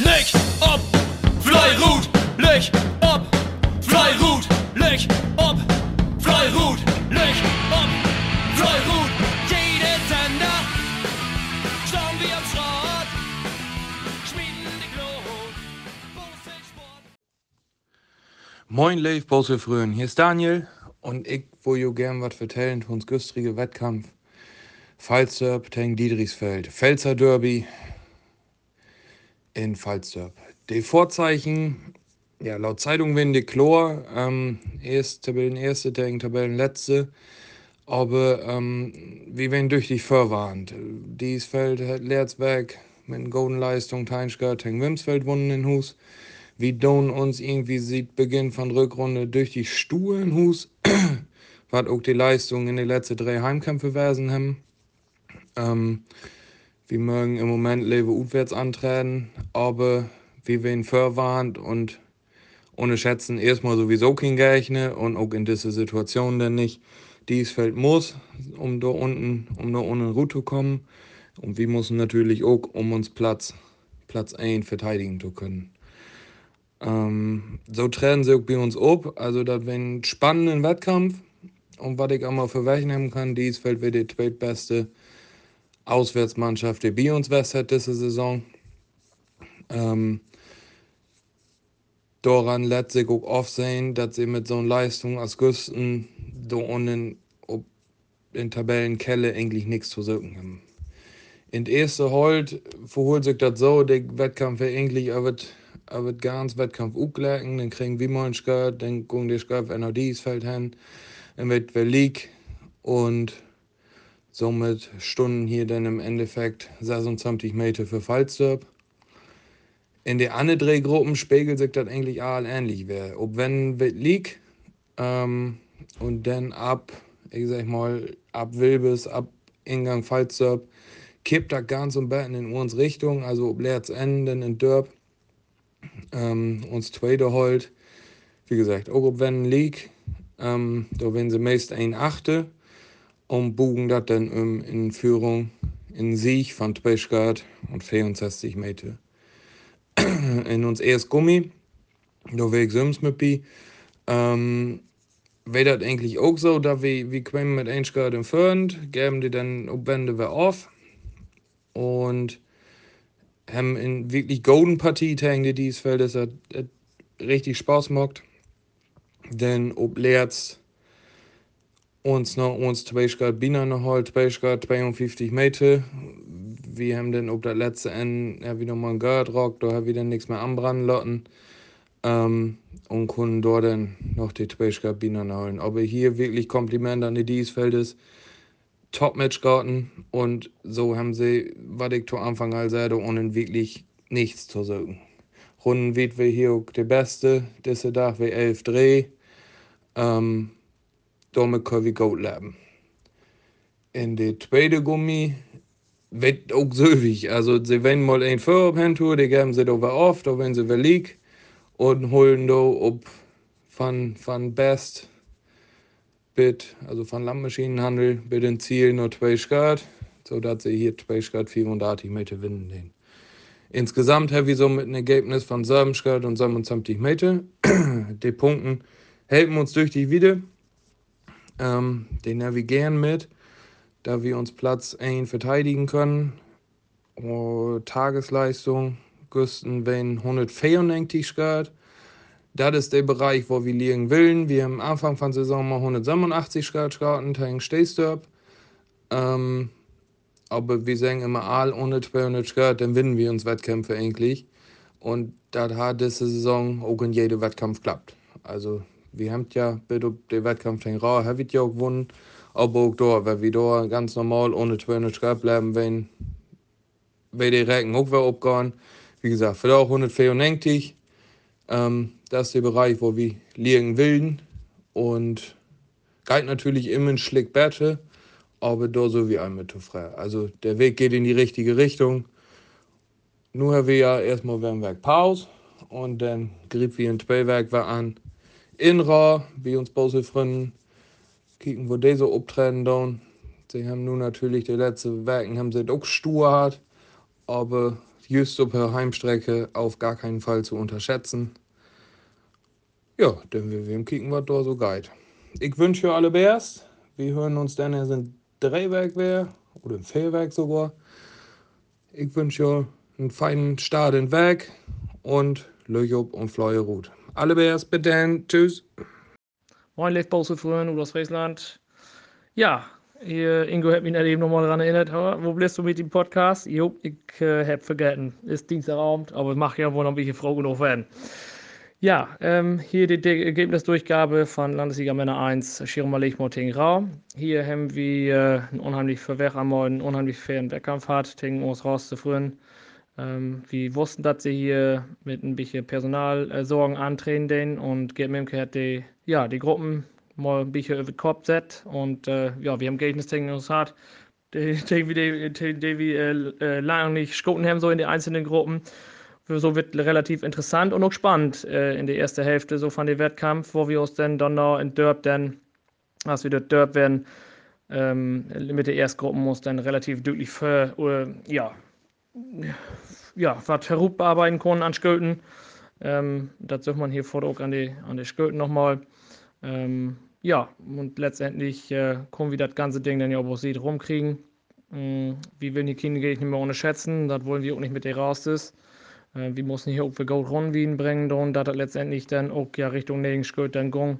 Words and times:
Licht 0.00 0.34
ob, 0.60 0.80
Fleirut, 1.40 2.08
Licht 2.36 2.72
ob, 3.00 3.22
Fleirut, 3.80 4.48
Licht 4.74 5.08
ob, 5.36 5.56
Fleirut, 6.18 6.78
Licht 7.10 7.44
ob, 7.70 7.88
Fleirut. 8.56 9.10
Jede 9.48 9.94
Sender, 10.08 10.58
schauen 11.88 12.18
wir 12.18 12.36
am 12.36 12.44
Schrott, 12.50 13.08
schmieden 14.26 14.72
die 14.82 14.90
Glut. 14.96 15.54
Moin 18.68 18.98
Leif 18.98 19.28
Bosse 19.28 19.60
Frühen, 19.60 19.92
hier 19.92 20.06
ist 20.06 20.18
Daniel 20.18 20.66
und 21.02 21.28
ich 21.28 21.44
will 21.62 21.76
jo 21.76 21.92
gern 21.92 22.20
was 22.20 22.34
vertellen 22.34 22.82
zu 22.82 22.90
uns 22.90 23.06
güstrige 23.06 23.56
Wettkampf. 23.56 24.08
Gegen 25.70 25.96
Diedrichsfeld, 25.96 26.68
Pfälzer 26.68 27.14
Derby 27.14 27.66
in 29.54 29.76
Falsterb. 29.76 30.32
Die 30.68 30.82
Vorzeichen, 30.82 31.94
ja, 32.42 32.56
laut 32.56 32.80
Zeitung 32.80 33.16
werden 33.16 33.32
die 33.32 33.42
Chlor, 33.42 34.04
ähm, 34.14 34.58
erst 34.82 35.24
Tabellenerste 35.24 35.92
gegen 35.92 36.18
Tabellenletzte, 36.18 37.08
aber 37.86 38.42
ähm, 38.44 38.92
wir 39.26 39.50
werden 39.50 39.68
durch 39.68 39.88
die 39.88 39.98
verwarnt. 39.98 40.74
Dies 40.76 41.44
Feld 41.44 41.80
hat 41.80 42.02
Leerzberg 42.02 42.78
mit 43.06 43.30
guten 43.30 43.58
Leistung, 43.58 44.06
Teinschgart 44.06 44.64
gegen 44.64 44.80
Wimsfeld 44.80 45.26
wunnen 45.26 45.50
in 45.50 45.66
Hus. 45.66 45.96
Wir 46.56 46.72
don 46.72 47.10
uns 47.10 47.40
irgendwie 47.40 47.78
sieht 47.78 48.16
Beginn 48.16 48.52
von 48.52 48.70
Rückrunde 48.70 49.26
durch 49.26 49.50
die 49.50 49.64
Stuhe 49.64 50.22
in 50.22 50.34
Hus, 50.34 50.70
was 51.70 51.86
auch 51.86 52.00
die 52.00 52.12
Leistung 52.12 52.68
in 52.68 52.76
den 52.76 52.88
letzten 52.88 53.16
drei 53.16 53.40
Heimkämpfe 53.40 53.88
gewesen 53.88 54.30
haben. 54.30 54.64
Ähm, 55.56 56.04
wir 56.88 56.98
mögen 56.98 57.38
im 57.38 57.48
Moment 57.48 57.82
Lebe 57.82 58.10
aufwärts 58.10 58.52
antreten, 58.52 59.30
aber 59.52 60.08
wir 60.44 60.62
werden 60.62 60.84
verwarnt 60.84 61.56
und 61.56 61.98
ohne 62.76 62.98
Schätzen 62.98 63.38
erstmal 63.38 63.76
sowieso 63.76 64.14
kein 64.14 64.36
Gerechne 64.36 64.94
und 64.94 65.16
auch 65.16 65.32
in 65.32 65.44
dieser 65.44 65.70
Situation 65.70 66.38
dann 66.38 66.54
nicht. 66.54 66.82
Dies 67.28 67.50
Feld 67.50 67.74
muss, 67.74 68.16
um 68.58 68.80
da 68.80 68.88
unten, 68.88 69.46
um 69.56 69.72
da 69.72 69.78
unten 69.78 70.10
Route 70.10 70.34
zu 70.34 70.42
kommen. 70.42 70.84
Und 71.40 71.56
wir 71.56 71.68
müssen 71.68 71.96
natürlich 71.96 72.44
auch, 72.44 72.62
um 72.74 72.92
uns 72.92 73.08
Platz, 73.08 73.54
Platz 74.08 74.34
1 74.34 74.68
verteidigen 74.68 75.18
zu 75.18 75.30
können. 75.30 75.70
Ähm, 76.80 77.60
so 77.72 77.88
trennen 77.88 78.24
sie 78.24 78.34
auch 78.34 78.42
bei 78.42 78.58
uns 78.58 78.76
ab. 78.76 79.18
Also, 79.18 79.42
das 79.42 79.64
wäre 79.64 79.76
ein 79.76 80.04
spannender 80.04 80.68
Wettkampf. 80.68 81.14
Und 81.78 81.98
was 81.98 82.12
ich 82.12 82.24
auch 82.24 82.30
mal 82.30 82.48
verwechseln 82.48 83.10
kann, 83.10 83.34
dies 83.34 83.58
Feld 83.58 83.80
wird 83.80 83.94
die 83.94 84.06
zweitbeste 84.06 84.88
Auswärtsmannschaft, 85.84 86.82
die 86.82 86.90
bei 86.90 87.12
uns 87.12 87.30
West 87.30 87.54
hat 87.54 87.70
diese 87.70 87.94
Saison. 87.94 88.42
Ähm, 89.68 90.20
daran 92.22 92.64
lässt 92.64 92.92
sich 92.92 93.08
auch 93.08 93.22
oft 93.22 93.50
sehen, 93.50 93.94
dass 93.94 94.16
sie 94.16 94.26
mit 94.26 94.48
so 94.48 94.58
einer 94.58 94.68
Leistung 94.68 95.18
als 95.18 95.36
Güsten 95.36 96.08
da 96.48 96.56
unten 96.56 97.18
ob 97.46 97.64
in 98.32 98.50
Tabellenkelle 98.50 99.34
eigentlich 99.34 99.66
nichts 99.66 99.90
zu 99.90 100.02
suchen 100.02 100.36
haben. 100.36 100.62
In 101.50 101.64
der 101.64 101.74
ersten 101.74 102.10
Halt 102.10 102.62
verholt 102.86 103.24
sich 103.24 103.38
das 103.38 103.58
so, 103.58 103.84
der 103.84 104.02
Wettkampf 104.18 104.60
wird 104.60 104.76
eigentlich, 104.76 105.08
er 105.08 105.22
wird, 105.22 105.54
wird 105.90 106.20
ganz 106.20 106.56
Wettkampf 106.56 106.96
aufgelegen, 106.96 107.58
dann 107.58 107.70
kriegen 107.70 108.00
wir 108.00 108.08
mal 108.08 108.24
einen 108.24 108.34
Skirt, 108.34 108.82
dann 108.82 109.06
gucken 109.06 109.28
die 109.28 109.38
Skirt, 109.38 109.68
wenn 109.68 109.82
noch 109.82 109.92
dies 109.92 110.20
fällt 110.20 110.44
hin, 110.44 110.74
dann 111.36 111.50
wird 111.50 111.74
wir 111.74 111.84
League 111.84 112.30
und 112.82 113.43
somit 114.34 114.90
Stunden 114.98 115.46
hier 115.46 115.64
dann 115.64 115.86
im 115.86 116.00
Endeffekt 116.00 116.68
26 116.80 117.54
Meter 117.54 117.86
für 117.86 118.00
Falsterb. 118.00 118.66
In 120.02 120.18
den 120.18 120.32
anderen 120.32 120.58
drei 120.58 120.80
Gruppen 120.80 121.14
spiegelt 121.14 121.58
sich 121.58 121.70
das 121.70 121.86
eigentlich 121.86 122.20
all 122.20 122.44
ähnlich 122.44 122.88
wäre. 122.88 123.16
Ob 123.16 123.36
wenn 123.36 123.78
wird 123.78 123.94
liegt 123.94 124.40
ähm, 124.96 125.58
und 126.00 126.24
dann 126.24 126.52
ab, 126.52 126.92
ich 127.30 127.46
sag 127.46 127.64
mal, 127.66 128.16
ab 128.32 128.56
Wilbes, 128.56 129.06
ab 129.06 129.28
Ingang 129.64 130.02
Falsterb, 130.02 130.66
kippt 131.22 131.52
das 131.52 131.68
ganz 131.68 131.94
und 131.94 132.08
betten 132.08 132.34
in 132.34 132.52
uns 132.52 132.76
Richtung, 132.76 133.22
also 133.22 133.48
ob 133.50 133.60
Leerz 133.60 133.88
Enden 133.88 134.42
in 134.42 134.58
Dörp, 134.58 134.88
ähm, 136.10 136.64
uns 136.72 136.90
Tweede 136.90 137.30
holt. 137.30 137.70
Wie 138.48 138.56
gesagt, 138.56 138.90
auch 138.90 139.04
ob 139.04 139.20
wenn 139.20 139.44
liegt, 139.44 139.90
ähm, 140.40 140.86
da 140.90 141.14
werden 141.14 141.30
sie 141.30 141.38
meist 141.38 141.72
ein 141.72 141.94
Achte 141.94 142.46
und 143.26 143.56
bogen 143.56 143.88
das 143.88 144.06
dann 144.06 144.30
um 144.30 144.62
in 144.62 144.92
Führung 144.92 145.50
in 145.94 146.16
Sieg 146.16 146.52
von 146.52 146.74
Tweischgard 146.74 147.44
und 147.72 147.82
64 147.82 148.56
Meter. 148.56 148.98
in 150.48 150.64
uns 150.64 150.80
erst 150.80 151.08
Gummi, 151.08 151.50
da 152.32 152.52
ich 152.52 152.72
sonst 152.72 153.02
mit 153.02 153.18
bi. 153.18 153.44
Ähm, 154.06 154.80
wäre 155.44 155.78
das 155.78 155.88
eigentlich 155.88 156.18
auch 156.18 156.36
so, 156.36 156.58
da 156.58 156.82
wir, 156.82 157.10
wir 157.10 157.22
kommen 157.22 157.54
mit 157.54 157.68
Einschgard 157.68 158.14
entfernt, 158.14 158.92
geben 158.92 159.20
die 159.20 159.30
dann 159.30 159.68
Obwände 159.68 160.18
wir 160.18 160.30
auf 160.30 160.70
und 161.72 162.40
haben 163.52 163.76
in 163.76 164.10
wirklich 164.10 164.42
golden 164.42 164.78
Partie 164.78 165.16
gegen 165.16 165.42
die 165.42 165.54
dieses 165.54 165.80
Feld, 165.80 166.00
das 166.00 166.14
hat, 166.14 166.30
richtig 167.20 167.58
Spaß 167.58 167.88
gemacht. 167.88 168.22
Denn 169.30 169.72
ob 169.72 169.98
Leerz 169.98 170.58
uns 172.04 172.36
noch 172.36 172.54
uns 172.54 172.84
Tweischgard 172.84 173.40
Bina 173.40 173.64
noch 173.64 173.82
halt, 173.82 174.12
Tweischgard 174.12 174.64
52 174.66 175.32
Meter. 175.32 175.82
Wir 176.68 176.98
haben 176.98 177.12
dann 177.12 177.30
ob 177.30 177.42
das 177.42 177.56
letzte 177.56 177.90
Ende 177.92 178.44
ja, 178.44 178.60
wieder 178.60 178.74
mal 178.74 178.90
ein 178.90 178.98
Gard 178.98 179.32
rock, 179.32 179.60
da 179.60 179.72
haben 179.72 179.86
wir 179.86 179.94
dann 179.94 180.10
nichts 180.10 180.28
mehr 180.28 180.40
anbrennen 180.40 180.86
lassen. 180.86 181.24
Ähm, 182.02 182.58
und 182.90 183.06
können 183.06 183.40
dort 183.40 183.64
dann 183.64 183.96
noch 184.14 184.32
die 184.32 184.46
Tweischgard 184.46 184.98
Bina 184.98 185.22
holen. 185.22 185.58
Aber 185.58 185.80
hier 185.80 186.18
wirklich 186.18 186.46
Kompliment 186.46 187.02
an 187.02 187.14
die 187.14 187.24
Diesfeldes. 187.24 187.96
Top-Match 188.92 189.40
garten 189.40 189.90
und 190.10 190.50
so 190.62 190.96
haben 190.96 191.14
sie, 191.14 191.54
was 191.56 191.92
ich 191.92 192.06
zu 192.06 192.18
Anfang 192.18 192.54
halt 192.54 192.70
sagte, 192.70 193.00
ohne 193.00 193.34
wirklich 193.34 193.84
nichts 194.10 194.46
zu 194.46 194.62
sagen. 194.62 195.00
Runden 195.64 195.96
wird 195.96 196.18
wir 196.18 196.26
hier 196.26 196.52
auch 196.52 196.66
der 196.66 196.84
Beste, 196.84 197.44
diese 197.64 197.92
Tag 197.92 198.20
wie 198.20 198.30
11 198.30 198.62
Dreh. 198.62 199.04
Ähm, 199.96 200.50
können 201.34 201.84
wir 201.84 201.92
gut 201.92 202.20
leben. 202.20 202.56
In 203.92 204.16
der 204.16 204.38
zweiten 204.40 204.82
Gummi 204.82 205.34
wird 206.10 206.52
auch 206.52 206.72
söwig. 206.72 207.30
Also, 207.30 207.62
sie 207.62 207.82
wenn 207.82 208.04
mal 208.04 208.22
ein 208.22 208.38
hintu, 208.38 209.14
die 209.16 209.28
geben 209.28 209.52
sie 209.52 209.64
da 209.64 209.72
auf, 209.72 210.22
da 210.22 210.38
wenn 210.38 210.54
sie 210.54 210.66
verlieg 210.66 211.18
und 211.76 212.10
holen 212.10 212.46
da 212.46 212.54
ob 212.54 213.04
von, 213.68 214.16
von 214.16 214.54
Best 214.54 215.08
bit, 216.34 216.76
also 216.86 217.04
von 217.04 217.24
Landmaschinenhandel, 217.24 218.22
mit 218.28 218.42
dem 218.42 218.58
Ziel 218.60 218.92
nur 218.92 219.10
2 219.10 219.34
Grad, 219.48 219.84
sodass 220.26 220.62
sie 220.62 220.76
hier 220.76 220.96
2 220.96 221.20
Grad 221.20 221.50
34 221.50 222.10
Meter 222.10 222.42
winden. 222.42 222.68
Den. 222.68 222.90
Insgesamt 223.70 224.30
haben 224.32 224.46
wir 224.46 224.56
so 224.56 224.68
mit 224.68 224.84
einem 224.84 224.94
Ergebnis 224.94 225.44
von 225.44 225.64
7 225.64 225.92
Grad 225.94 226.24
und 226.24 226.36
27 226.36 226.98
Meter. 226.98 227.42
die 228.22 228.32
Punkten 228.32 228.82
helfen 229.26 229.56
uns 229.56 229.72
durch 229.72 229.90
die 229.90 230.10
Wieder. 230.10 230.38
Ähm, 231.58 232.06
den 232.24 232.38
navigieren 232.38 233.00
mit, 233.00 233.28
da 234.02 234.22
wir 234.22 234.36
uns 234.38 234.52
Platz 234.52 234.94
1 234.94 235.30
verteidigen 235.30 235.86
können. 235.86 236.32
Oh, 237.16 237.78
Tagesleistung, 237.84 238.96
Güsten, 239.30 239.86
wenn 239.86 240.18
194 240.18 241.34
Grad. 241.34 241.72
Das 242.54 242.76
ist 242.76 242.92
der 242.92 243.02
Bereich, 243.02 243.48
wo 243.48 243.64
wir 243.64 243.72
liegen 243.72 244.10
wollen. 244.10 244.48
Wir 244.48 244.64
haben 244.64 244.80
Anfang 244.80 245.16
von 245.16 245.32
Saison 245.32 245.68
mal 245.68 245.76
187 245.76 246.72
Grad 246.72 246.94
starten, 246.94 247.32
gegen 247.32 247.60
Stehstorp. 247.60 248.26
Ähm, 249.10 249.70
aber 250.48 250.86
wir 250.86 250.96
sagen 250.96 251.22
immer, 251.22 251.44
all 251.44 251.72
ohne 251.72 252.00
200 252.00 252.54
Grad, 252.54 252.80
dann 252.80 252.90
gewinnen 252.90 253.16
wir 253.16 253.30
uns 253.30 253.44
Wettkämpfe 253.44 253.96
eigentlich. 253.96 254.46
Und 255.00 255.34
das 255.50 255.74
hat 255.74 256.00
diese 256.00 256.26
Saison 256.26 256.82
auch 256.82 257.00
in 257.02 257.12
jedem 257.12 257.40
Wettkampf 257.40 257.82
klappt. 257.82 258.14
Also 258.42 258.82
wir 259.16 259.32
haben 259.32 259.46
ja 259.52 259.80
bei 259.88 259.98
dem 259.98 260.18
Wettkampf 260.30 260.84
den 260.84 260.96
Rau, 260.96 261.24
haben 261.24 261.38
ja 261.38 261.62
gewonnen. 261.62 262.08
Aber 262.52 262.80
auch 262.80 262.94
da, 262.94 263.24
weil 263.24 263.42
wir 263.42 263.50
da 263.50 263.86
ganz 263.86 264.14
normal 264.16 264.54
ohne 264.54 264.78
200 264.78 265.20
Grad 265.20 265.42
bleiben, 265.42 265.74
wenn 265.74 266.08
wir 267.32 267.50
die 267.50 267.62
Recken 267.62 267.94
auch 267.96 268.06
wieder 268.06 268.26
abgehen. 268.26 268.72
Wie 269.20 269.30
gesagt, 269.30 269.56
für 269.56 269.74
auch 269.74 269.86
194. 269.86 270.94
Ähm, 271.68 272.12
das 272.28 272.48
ist 272.48 272.54
der 272.54 272.60
Bereich, 272.60 273.00
wo 273.00 273.16
wir 273.16 273.34
liegen 273.56 273.96
willen. 273.96 274.42
Und 274.92 275.56
geht 276.26 276.46
natürlich 276.46 276.88
immer 276.88 277.10
ein 277.10 277.18
Schlick 277.18 277.52
besser, 277.52 277.98
aber 278.60 278.86
da 278.88 279.08
so 279.08 279.28
wie 279.28 279.38
zu 279.66 279.80
frei. 279.80 280.06
Also 280.14 280.48
der 280.62 280.78
Weg 280.78 280.96
geht 280.96 281.12
in 281.12 281.24
die 281.24 281.32
richtige 281.32 281.76
Richtung. 281.76 282.26
Nur 283.52 283.74
haben 283.74 283.86
wir 283.86 283.96
ja 283.96 284.20
erstmal 284.20 284.62
werden 284.62 284.80
und 285.88 286.18
dann 286.18 286.50
griff 286.70 286.98
wir 286.98 287.10
ein 287.10 287.20
Zweiwerk 287.20 287.72
an 287.72 288.16
Inra, 288.78 289.46
wie 289.56 289.76
uns 289.76 289.90
Bose 289.90 290.22
Freunden, 290.22 290.72
kicken, 291.58 291.88
wo 291.88 291.96
die 291.96 292.14
so 292.14 292.34
abtreten 292.34 292.84
dann. 292.84 293.20
Sie 293.70 293.88
haben 293.88 294.04
nun 294.04 294.18
natürlich 294.18 294.64
die 294.64 294.72
letzten 294.72 295.26
Werken 295.26 295.58
haben 295.58 295.72
sie 295.72 295.88
auch 295.88 296.04
stur 296.04 296.52
hat, 296.52 296.80
aber 297.46 297.96
just 298.28 298.60
auf 298.60 298.70
der 298.70 298.92
Heimstrecke 298.92 299.68
auf 299.72 299.98
gar 299.98 300.16
keinen 300.16 300.40
Fall 300.40 300.64
zu 300.64 300.76
unterschätzen. 300.76 301.52
Ja, 303.18 303.36
dann 303.50 303.70
wir 303.70 303.86
wir 303.86 304.04
kicken, 304.04 304.30
was 304.30 304.44
da 304.46 304.62
so 304.62 304.76
geht. 304.76 305.10
Ich 305.60 305.78
wünsche 305.78 306.08
euch 306.08 306.14
alle 306.14 306.30
Bärs. 306.30 306.84
Wir 307.16 307.32
hören 307.34 307.56
uns 307.56 307.76
dann 307.76 307.92
erst 307.92 308.10
in 308.10 308.34
Drehwerk 308.60 309.14
wär, 309.16 309.48
oder 309.82 309.96
im 309.96 310.04
Fehlwerk 310.04 310.52
sogar. 310.52 310.92
Ich 312.12 312.34
wünsche 312.34 312.66
euch 312.66 312.86
einen 313.18 313.30
feinen 313.30 313.78
Start 313.78 314.14
in 314.14 314.32
Weg 314.32 314.72
und 315.22 315.68
Löchob 315.86 316.32
und 316.34 316.48
Fleue 316.48 316.80
Ruth. 316.80 317.10
Alle 317.36 317.56
Bärs, 317.56 317.84
bitte, 317.84 318.44
tschüss. 318.46 318.84
Moin, 319.96 320.14
Leif 320.14 320.28
Bause 320.28 320.56
früher, 320.56 320.88
aus 320.88 321.10
Friesland. 321.10 321.80
Ja, 322.54 322.86
hier, 323.20 323.68
Ingo 323.68 323.90
hat 323.90 324.04
mich 324.04 324.12
nicht 324.12 324.24
eben 324.24 324.40
nochmal 324.40 324.62
daran 324.62 324.78
erinnert, 324.78 325.12
wo 325.12 325.52
bist 325.52 325.76
du 325.76 325.82
mit 325.82 325.98
dem 325.98 326.10
Podcast? 326.10 326.66
Jo, 326.66 326.94
ich 327.02 327.16
äh, 327.40 327.66
hab 327.66 327.82
vergessen. 327.82 328.34
Ist 328.44 328.70
Dienstagabend, 328.70 329.32
aber 329.32 329.50
es 329.50 329.56
macht 329.56 329.78
ja 329.78 329.92
wohl 329.92 330.04
noch 330.04 330.12
ein 330.12 330.14
bisschen 330.14 330.34
froh 330.34 330.54
genug 330.54 330.78
werden. 330.78 331.06
Ja, 331.98 332.28
ähm, 332.40 332.78
hier 332.78 333.08
die, 333.08 333.20
die 333.20 333.42
Ergebnisdurchgabe 333.42 334.46
von 334.46 334.72
Landesliga 334.72 335.12
Männer 335.12 335.40
1, 335.40 335.82
Schirmer 335.90 336.20
Lechmor 336.20 336.50
gegen 336.50 336.72
Rau. 336.72 337.08
Hier 337.34 337.66
haben 337.66 337.92
wir 337.96 338.36
äh, 338.36 338.60
einen 338.70 338.78
unheimlich 338.78 339.18
verwehr 339.18 339.56
einmal 339.56 339.86
einen 339.86 340.02
unheimlich 340.02 340.38
fairen 340.38 340.70
Wettkampf 340.70 341.08
hat, 341.08 341.36
gegen 341.38 341.64
uns 341.64 341.84
rauszuführen. 341.84 342.60
Ähm, 343.16 343.62
wir 343.68 343.94
wussten, 343.94 344.22
dass 344.22 344.42
sie 344.42 344.52
hier 344.52 345.04
mit 345.24 345.42
ein 345.44 345.54
bisschen 345.54 345.86
Personalsorgen 345.86 346.96
äh, 346.96 347.00
antreten 347.00 347.78
und 347.78 348.14
Gerd 348.14 348.30
Memke 348.30 348.60
hat 348.60 348.74
die, 348.74 349.04
ja, 349.24 349.46
die 349.46 349.60
Gruppen 349.60 350.04
mal 350.36 350.62
ein 350.62 350.72
bisschen 350.72 350.98
über 350.98 351.12
den 351.12 351.16
Kopf 351.16 351.46
set 351.46 351.82
und 351.84 352.26
äh, 352.26 352.52
ja, 352.60 352.80
wir 352.80 352.88
haben 352.88 352.98
Gegner 352.98 353.22
gegen 353.22 353.50
uns 353.50 353.70
hat, 353.70 353.94
die, 354.52 354.74
die, 354.74 355.08
wir 355.08 356.60
äh, 356.60 356.80
lange 356.80 357.12
nicht 357.12 357.36
schoten 357.36 357.66
haben, 357.66 357.80
so 357.80 357.90
in 357.90 357.98
den 357.98 358.08
einzelnen 358.08 358.44
Gruppen. 358.44 358.82
So 359.46 359.76
wird 359.76 359.94
relativ 359.94 360.42
interessant 360.42 360.94
und 360.94 361.04
auch 361.04 361.12
spannend 361.12 361.64
äh, 361.64 361.96
in 361.96 362.06
der 362.06 362.16
ersten 362.16 362.42
Hälfte 362.42 362.78
so 362.78 362.88
von 362.88 363.06
dem 363.06 363.18
Wettkampf, 363.18 363.74
wo 363.74 363.88
wir 363.88 364.00
uns 364.00 364.14
dann, 364.14 364.38
dann 364.38 364.56
in 364.80 364.94
Derb 364.94 365.22
dann, 365.22 365.60
als 366.24 366.44
wir 366.44 366.50
dort 366.50 366.72
Derb 366.72 366.94
werden, 366.94 367.26
ähm, 367.90 368.46
mit 368.72 368.86
der 368.86 368.94
Erstgruppe 368.94 369.36
muss 369.36 369.60
dann 369.60 369.78
relativ 369.78 370.22
deutlich 370.22 370.48
für, 370.48 370.94
äh, 370.98 371.52
ja, 371.52 371.74
ja, 373.36 373.62
was 373.66 373.88
herumbearbeiten 373.88 374.58
können 374.58 374.82
an 374.82 374.92
Skölten. 374.92 375.40
Ähm, 376.00 376.50
das 376.58 376.84
sucht 376.84 376.96
man 376.96 377.10
hier 377.10 377.24
vor 377.24 377.44
auch 377.44 377.60
an 377.60 377.70
die, 377.70 377.94
an 378.08 378.16
die 378.16 378.24
Skölten 378.24 378.58
nochmal. 378.58 379.00
Ähm, 379.62 380.16
ja, 380.42 380.68
und 380.78 381.18
letztendlich 381.18 381.90
äh, 381.90 382.18
können 382.30 382.50
wir 382.50 382.58
das 382.58 382.74
ganze 382.74 383.00
Ding 383.00 383.18
dann 383.18 383.30
ja 383.30 383.38
auch 383.38 383.56
sieht 383.56 383.80
rumkriegen. 383.80 384.38
Ähm, 384.92 385.38
wie 385.58 385.74
will 385.74 385.84
die 385.84 385.94
Kinder 385.94 386.20
gehe 386.20 386.32
ich 386.32 386.40
nicht 386.40 386.48
mehr 386.48 386.60
ohne 386.60 386.74
schätzen, 386.74 387.28
das 387.28 387.44
wollen 387.44 387.62
wir 387.62 387.74
auch 387.74 387.80
nicht 387.80 387.92
mit 387.92 388.04
der 388.04 388.16
raus 388.16 388.46
ist. 388.46 388.76
Äh, 389.34 389.52
wir 389.54 389.64
müssen 389.64 389.92
hier 389.92 390.04
auch 390.04 390.12
für 390.12 390.26
Gold 390.26 390.50
Rundwien 390.50 390.96
bringen, 390.96 391.30
und 391.32 391.54
das 391.54 391.74
letztendlich 391.74 392.26
dann 392.26 392.50
auch 392.50 392.68
ja 392.76 392.88
Richtung 392.88 393.20
Negenskört 393.20 393.74
dann 393.74 393.90
gehen. 393.90 394.18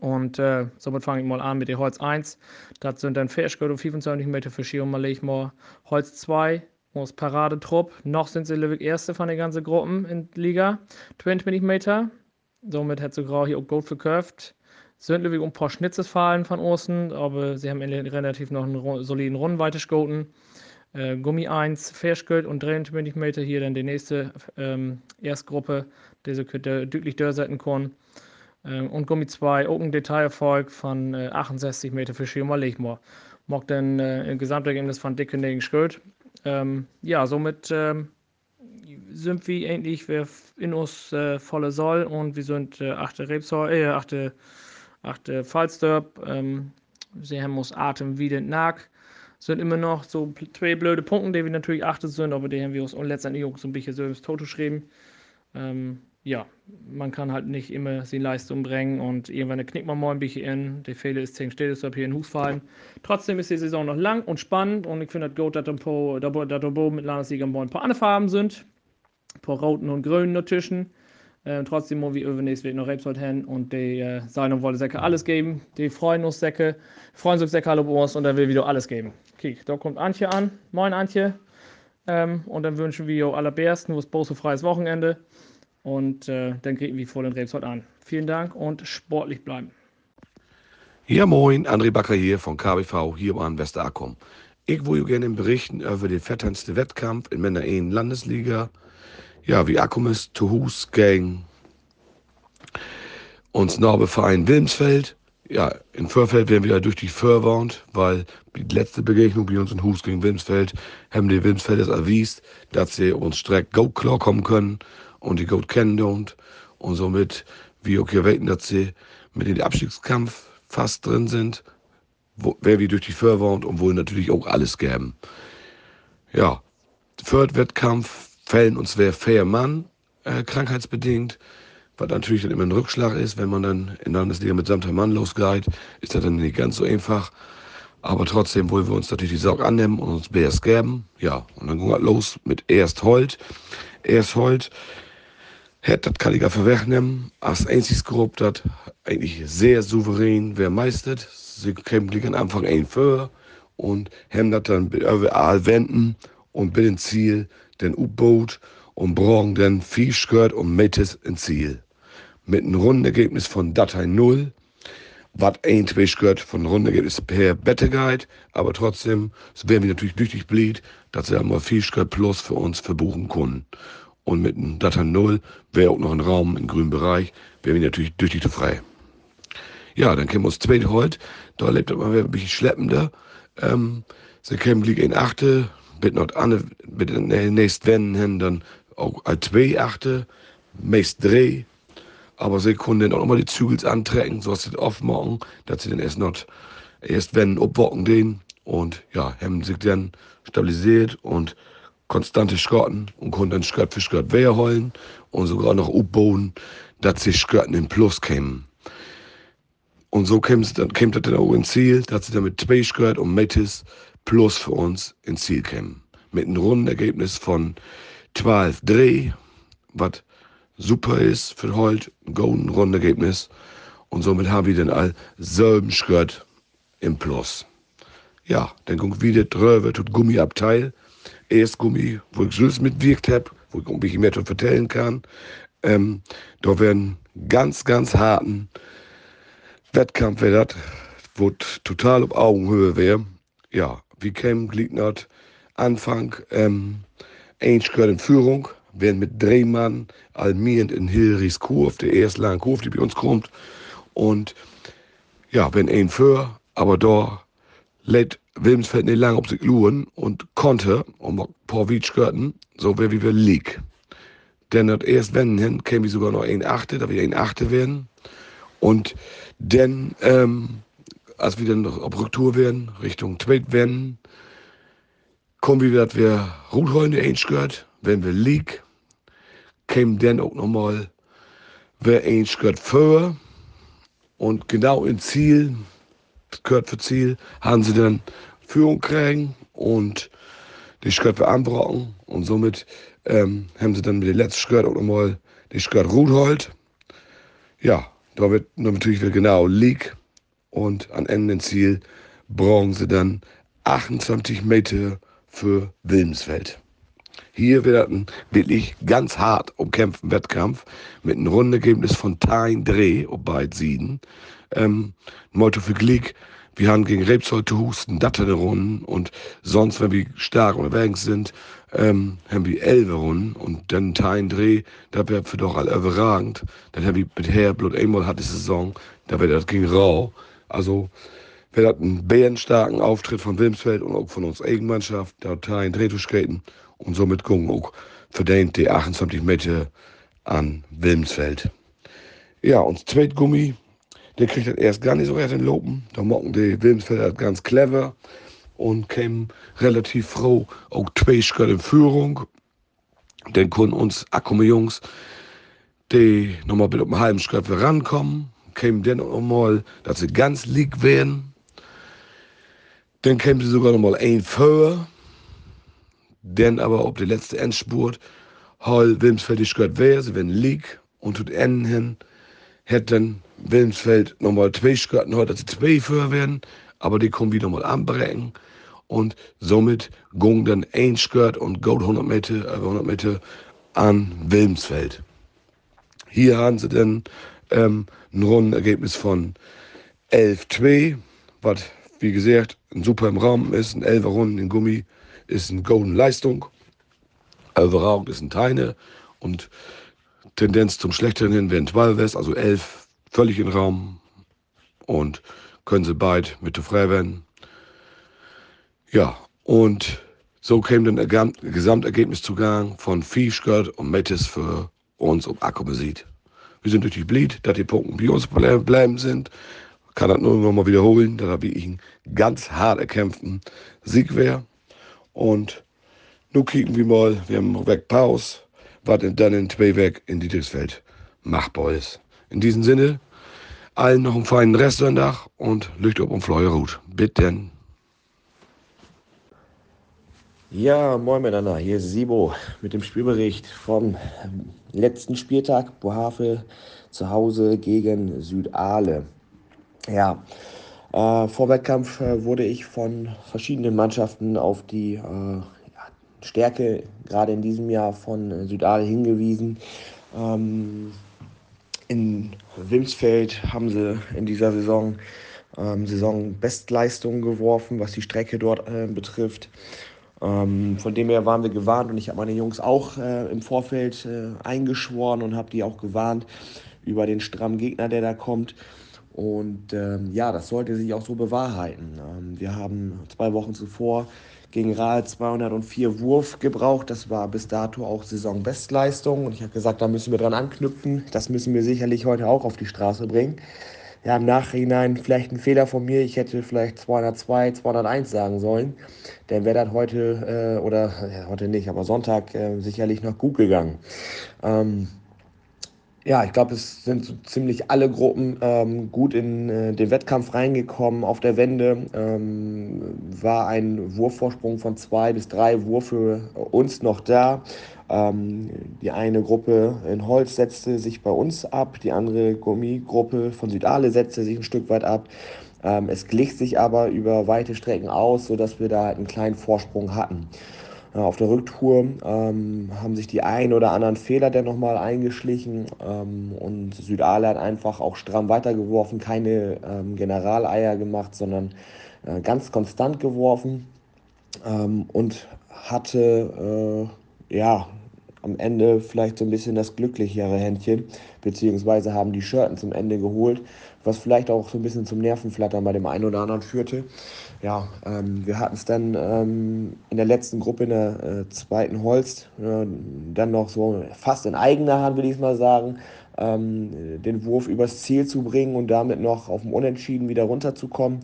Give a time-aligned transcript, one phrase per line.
[0.00, 2.38] Und äh, somit fange ich mal an mit der Holz 1.
[2.80, 4.50] Das sind dann Fährskört 25 Meter
[4.82, 5.52] und mal ich mal
[5.84, 6.62] Holz 2
[6.98, 7.92] aus Paradetrupp.
[8.04, 10.78] Noch sind sie Lübeck Erste von den ganzen Gruppen in Liga.
[11.22, 12.10] 20 Meter.
[12.68, 14.54] Somit hat sogar hier auch Gold verkauft.
[14.98, 19.04] Sind Lübeck um ein paar Schnitzes fallen von außen, aber sie haben relativ noch einen
[19.04, 20.26] soliden Runden weitergeschgoten.
[20.94, 25.86] Äh, Gummi 1, Verschgült und 23 Meter hier dann die nächste ähm, Erstgruppe,
[26.24, 27.94] diese könnte deutlich durchsetzen können.
[28.64, 33.00] Ähm, und Gummi 2, auch ein Detailerfolg von äh, 68 Meter für Schirmer Lechmoor.
[33.46, 36.00] Mag dann äh, ein Gesamtergebnis von Dicke Schuld.
[36.46, 38.08] Ähm, ja, somit ähm,
[39.10, 40.08] sind wir endlich
[40.56, 44.32] in uns äh, volle Soll und wir sind äh, achte Rebsol, äh, achte,
[45.02, 46.24] achte Fallsturp.
[46.24, 46.70] Ähm,
[47.20, 48.78] sie haben uns Atem wieder nach.
[49.40, 52.72] Sind immer noch so zwei blöde Punkte, die wir natürlich achte sind, aber die haben
[52.72, 54.88] wir uns letztendlich auch so ein bisschen selbst tot geschrieben.
[55.54, 56.44] Ähm, ja,
[56.90, 60.44] man kann halt nicht immer seine Leistung bringen und irgendwann knickt man mal ein bisschen
[60.44, 60.82] in.
[60.82, 62.62] Der Fehler ist 10 steht hier in Husfallen.
[63.04, 65.70] Trotzdem ist die Saison noch lang und spannend und ich finde das gut, dass da
[65.70, 68.66] oben mit Landesliga ein paar andere Farben sind.
[69.36, 70.90] Ein paar roten und grünen dazwischen.
[71.44, 74.74] Äh, trotzdem muss wir übernächst Weg noch Rebsold hin und die äh, sagen und wollen
[74.74, 75.60] Säcke alles geben.
[75.78, 76.74] Die freuen uns Säcke,
[77.14, 79.12] freuen sich Säcke bei uns und dann will wieder alles geben.
[79.34, 80.50] Okay, da kommt Antje an.
[80.72, 81.38] Moin Antje.
[82.08, 85.18] Ähm, und dann wünschen wir allerbesten, wo es bloß freies Wochenende.
[85.86, 87.84] Und äh, dann kriegen wir voll den Rebsold an.
[88.04, 89.70] Vielen Dank und sportlich bleiben.
[91.06, 94.16] Ja, moin, André Backer hier von KBV hier an Westerakom.
[94.66, 98.68] Ich würde gerne berichten über den vetternsten Wettkampf in Männer 1 Landesliga.
[99.44, 101.44] Ja, wie Akkumis, Tuhus gegen
[103.52, 105.16] uns Norbeverein Wilmsfeld.
[105.48, 108.24] Ja, in Förfeld werden wir durch die Förwand, weil
[108.56, 110.74] die letzte Begegnung bei uns in Hus gegen Wilmsfeld
[111.12, 112.42] haben die Wilmsfelders erwiesen,
[112.72, 114.80] dass sie uns direkt go klar kommen können
[115.26, 116.36] und die gut kennen und,
[116.78, 117.44] und somit
[118.00, 118.92] auch hier weten, dass sie
[119.34, 121.62] mit den Abstiegskampf fast drin sind,
[122.36, 125.14] wo, wer wir durch die Förderwand und wollen natürlich auch alles geben.
[126.32, 126.62] Ja,
[127.22, 129.84] Förderwettkampf fällen uns wer fair Mann,
[130.24, 131.38] äh, krankheitsbedingt,
[131.96, 135.12] was natürlich dann immer ein Rückschlag ist, wenn man dann in Landesliga mit samter Mann
[135.12, 135.66] losgeht,
[136.00, 137.30] ist das dann nicht ganz so einfach.
[138.02, 141.06] Aber trotzdem wollen wir uns natürlich die Sorge annehmen und uns BS geben.
[141.18, 143.38] Ja, und dann ging es los mit erst Holt.
[144.02, 144.70] Erst Holt
[145.94, 147.30] das kann ich einfach wegnehmen.
[147.40, 148.62] Als einziges Gruppe, das
[149.04, 151.28] eigentlich sehr souverän wer meistert.
[151.32, 153.30] Sie kämen gleich am Anfang ein für
[153.76, 156.16] und haben das dann überall wenden
[156.50, 157.48] und mit dem Ziel
[157.80, 158.58] den U-Boot
[158.94, 161.82] und brauchen dann viel Skirt und Metis ins Ziel.
[162.46, 164.52] Mit einem Rundenergebnis von Datei 0,
[165.34, 169.30] was ein zwei Skirt von Rundenergebnis per Betteguide, aber trotzdem
[169.64, 170.80] wären wir natürlich glücklich blieb,
[171.12, 173.66] dass sie einmal viel Skirt plus für uns verbuchen können.
[174.26, 175.40] Und mit einem Data 0
[175.72, 178.82] wäre auch noch ein Raum im grünen Bereich, wäre wir natürlich durch die frei.
[179.94, 181.20] Ja, dann kämen wir uns zweite Holt,
[181.58, 183.12] da lebt man ein bisschen schleppender.
[183.62, 184.02] Ähm,
[184.42, 185.70] sie kämen liegen in Achte,
[186.02, 188.64] mit noch eine, mit den nächsten Wänden dann
[188.96, 190.26] auch als zwei Achte,
[190.82, 191.64] meist drei.
[192.36, 195.84] Aber sie können dann auch nochmal die Zügels antrecken, so dass sie das aufmachen, dass
[195.84, 196.34] sie dann erst noch,
[197.00, 200.10] erst wenn, abwocken den und ja, haben sich dann
[200.42, 201.54] stabilisiert und
[202.08, 204.92] konstante Schrotten und konnten Schritt für Schritt wehrholen
[205.30, 206.52] und sogar noch aufbauen,
[207.00, 208.66] dass sie Schritt in Plus kämen.
[210.10, 213.18] Und so käme käme das dann auch ins Ziel, dass sie dann mit zwei Schritt
[213.18, 213.84] und Metis
[214.24, 216.02] Plus für uns ins Ziel kämen.
[216.32, 217.74] Mit einem runden Ergebnis von
[218.34, 219.30] 12 Dreh,
[219.94, 220.22] was
[220.76, 223.48] super ist für heute, ein golden Rundenergebnis.
[224.08, 226.44] Und somit haben wir dann all selben Schritt
[227.00, 227.66] im Plus.
[228.44, 230.92] Ja, dann kommt wieder drüber, tut Gummiabteil.
[231.48, 235.22] Erst Gummi, wo ich selbst mitwirkt habe, wo ich ein bisschen mehr vertellen kann.
[235.82, 236.22] Ähm,
[236.62, 237.16] da werden
[237.48, 238.68] ganz, ganz harten
[239.92, 240.76] Wettkampf wäre das,
[241.36, 241.50] wo
[241.84, 243.24] total auf Augenhöhe wäre.
[243.72, 245.28] Ja, wie kämen Gliednert
[245.74, 247.00] Anfang, ähm,
[247.58, 252.90] gehört in Führung, werden mit Drehmann almierend in Hilris Kurve, der erste lange Kurve, die
[252.90, 253.50] bei uns kommt.
[254.14, 254.54] Und
[255.50, 257.42] ja, wenn ein für, aber da
[258.02, 263.32] lädt Wilmsfeld nicht lange auf sich luren und konnte, um paar Wietschgörten, so wie wir
[263.32, 263.80] lieg.
[264.72, 267.70] Denn das erst wenn hin, käme ich sogar noch ein Achte, da wir ein Achte
[267.70, 268.08] werden.
[268.80, 269.14] Und
[269.58, 270.82] dann, ähm,
[271.38, 274.18] als wir dann noch auf Rücktour werden, Richtung Tweet werden,
[275.60, 278.82] kommen wir, dass wir Ruthheune eins gehört, wenn wir lieg,
[279.86, 281.10] kämen dann auch nochmal,
[282.00, 283.36] wer eins gehört für
[284.36, 285.76] und genau im Ziel,
[286.62, 288.20] gehört für Ziel, haben sie dann
[288.66, 290.30] Führung kriegen und
[291.04, 292.86] die Skirt wir anbrocken und somit
[293.24, 295.38] ähm, haben sie dann mit der letzten Skirt auch nochmal
[295.72, 296.70] die Skirt Ruthold.
[297.80, 300.16] Ja, da wird natürlich wieder genau League
[300.70, 302.00] und an Ende Ziel
[302.48, 303.40] brauchen sie dann
[303.84, 305.18] 28 Meter
[305.48, 306.78] für Wilmsfeld.
[307.52, 310.84] Hier wird ein wirklich ganz hart umkämpften Wettkampf
[311.22, 314.20] mit einem Rundenergebnis von Tein Dreh auf beiden Sieden.
[314.72, 315.14] Ähm,
[315.52, 316.34] Motto für Glick,
[316.76, 319.30] wir haben gegen Rebsold zu Husten, Datterne Runden und
[319.62, 321.52] sonst, wenn wir stark unterwegs sind,
[321.92, 326.64] ähm, haben wir elf Runden und dann Tein Dreh, da wäre für doch all überragend.
[326.92, 328.94] Dann haben wir mit Herblut einmal hat die Saison,
[329.26, 330.32] da wird das gegen Rau.
[330.68, 331.08] Also,
[331.72, 336.08] wir hatten einen bärenstarken Auftritt von Wilmsfeld und auch von uns Eigenmannschaft, da Tein Dreh
[336.08, 336.62] zu skaten
[336.98, 337.92] und somit gucken auch
[338.30, 339.86] verdient die 28 Meter
[340.44, 341.70] an Wilmsfeld.
[342.62, 343.74] Ja, und Zweitgummi,
[344.38, 346.02] der kriegt das erst gar nicht so erst in Lopen.
[346.12, 348.14] Da mocken die Wilmsfelder ganz clever
[348.76, 352.40] und kämen relativ froh auch zwei Schritte in Führung.
[353.52, 355.00] Dann konnten uns Akkume Jungs,
[356.12, 361.54] die nochmal mit einem halben Schritt rankommen, kämen dann nochmal, dass sie ganz lieg werden.
[363.22, 365.06] Dann kämen sie sogar nochmal ein Föhr
[366.54, 368.20] dann aber ob die letzte Endspurt
[368.78, 372.16] Hall Wilmsfeld die gehört wäre, sie werden lieg und tut Enden hin,
[372.84, 376.60] hätten Wilmsfeld nochmal zwei Skirten heute, dass sie zwei für werden,
[376.98, 378.52] aber die kommen wieder mal anbrechen
[379.08, 383.40] und somit ging dann ein Skirt und geht 100 Meter, 100 äh, Meter
[383.94, 385.22] an Wilmsfeld.
[386.28, 387.24] Hier haben sie dann
[387.70, 389.54] ähm, ein Rundenergebnis von
[390.32, 391.16] 11-2,
[391.62, 391.84] was
[392.20, 395.04] wie gesagt ein super im Raum ist, ein 11er Runden in Gummi
[395.46, 396.64] ist eine Golden Leistung.
[397.78, 398.96] Überragend ist ein Teine
[399.38, 399.68] und
[400.56, 403.05] Tendenz zum Schlechteren hin wären 12 West, also 11
[403.36, 404.18] völlig im Raum
[405.04, 405.42] und
[405.84, 407.44] können sie beide mit frei werden.
[409.12, 410.22] Ja, und
[410.62, 416.24] so käme dann Gesamtergebnis zugang von Fischgott und Metis für uns um Akkumesit.
[416.80, 419.50] Wir sind natürlich blieb, dass die Punkte bei uns bleiben sind.
[420.14, 422.00] Kann das nur noch mal wiederholen, da habe ich einen
[422.34, 423.60] ganz hart erkämpften
[424.02, 424.64] Sieg wäre.
[425.34, 425.84] Und
[426.54, 428.60] nun kicken wir mal, wir haben weg Pause,
[429.04, 431.02] was dann in zwei in Dietrichsfeld
[431.42, 432.18] machbar ist.
[432.48, 433.20] In diesem Sinne,
[433.96, 437.00] allen noch einen feinen Restsonntag und Licht ob und Fleuerhut.
[437.08, 437.54] Bitte.
[440.70, 444.16] Ja, moin miteinander, hier ist Sibo mit dem Spielbericht vom
[444.92, 446.64] letzten Spieltag Bohave
[447.10, 449.24] zu Hause gegen Südale.
[450.08, 450.42] Ja,
[451.12, 455.62] äh, vor Wettkampf äh, wurde ich von verschiedenen Mannschaften auf die äh, ja,
[456.42, 459.78] Stärke gerade in diesem Jahr von Südal hingewiesen.
[460.36, 461.12] Ähm,
[462.08, 465.16] in Wilmsfeld haben sie in dieser Saison
[465.76, 469.68] ähm, Saisonbestleistungen geworfen, was die Strecke dort äh, betrifft.
[470.40, 473.62] Ähm, von dem her waren wir gewarnt und ich habe meine Jungs auch äh, im
[473.62, 476.46] Vorfeld äh, eingeschworen und habe die auch gewarnt
[477.04, 478.74] über den strammen Gegner, der da kommt.
[479.36, 482.18] Und ähm, ja, das sollte sich auch so bewahrheiten.
[482.18, 484.26] Ähm, wir haben zwei Wochen zuvor
[484.70, 487.10] gegen Rahl 204 Wurf gebraucht.
[487.10, 489.44] Das war bis dato auch Saisonbestleistung.
[489.44, 491.24] Und ich habe gesagt, da müssen wir dran anknüpfen.
[491.32, 493.56] Das müssen wir sicherlich heute auch auf die Straße bringen.
[494.24, 496.22] ja, im Nachhinein vielleicht ein Fehler von mir.
[496.22, 498.94] Ich hätte vielleicht 202, 201 sagen sollen.
[499.48, 503.56] Dann wäre das heute, äh, oder ja, heute nicht, aber Sonntag äh, sicherlich noch gut
[503.58, 503.98] gegangen.
[504.62, 505.08] Ähm,
[506.26, 510.54] ja, ich glaube, es sind so ziemlich alle Gruppen ähm, gut in äh, den Wettkampf
[510.54, 511.22] reingekommen.
[511.22, 513.00] Auf der Wende ähm,
[513.40, 516.40] war ein Wurfvorsprung von zwei bis drei für
[516.72, 517.62] uns noch da.
[518.08, 523.70] Ähm, die eine Gruppe in Holz setzte sich bei uns ab, die andere Gummigruppe von
[523.70, 525.28] Südale setzte sich ein Stück weit ab.
[525.84, 529.54] Ähm, es glich sich aber über weite Strecken aus, sodass wir da halt einen kleinen
[529.54, 530.48] Vorsprung hatten.
[531.22, 536.52] Auf der Rücktour ähm, haben sich die ein oder anderen Fehler dann nochmal eingeschlichen ähm,
[536.58, 541.72] und Südale hat einfach auch stramm weitergeworfen, keine ähm, Generaleier gemacht, sondern
[542.26, 543.86] äh, ganz konstant geworfen
[544.66, 547.08] ähm, und hatte
[547.50, 547.86] äh, ja
[548.42, 551.04] am Ende vielleicht so ein bisschen das glücklichere Händchen,
[551.40, 553.60] beziehungsweise haben die Shirten zum Ende geholt,
[554.06, 557.04] was vielleicht auch so ein bisschen zum Nervenflattern bei dem einen oder anderen führte
[557.62, 562.02] ja, ähm, wir hatten es dann ähm, in der letzten Gruppe, in der äh, zweiten
[562.02, 562.86] Holst, äh,
[563.34, 565.98] dann noch so fast in eigener Hand, will ich mal sagen,
[566.38, 571.20] ähm, den Wurf übers Ziel zu bringen und damit noch auf dem Unentschieden wieder runterzukommen.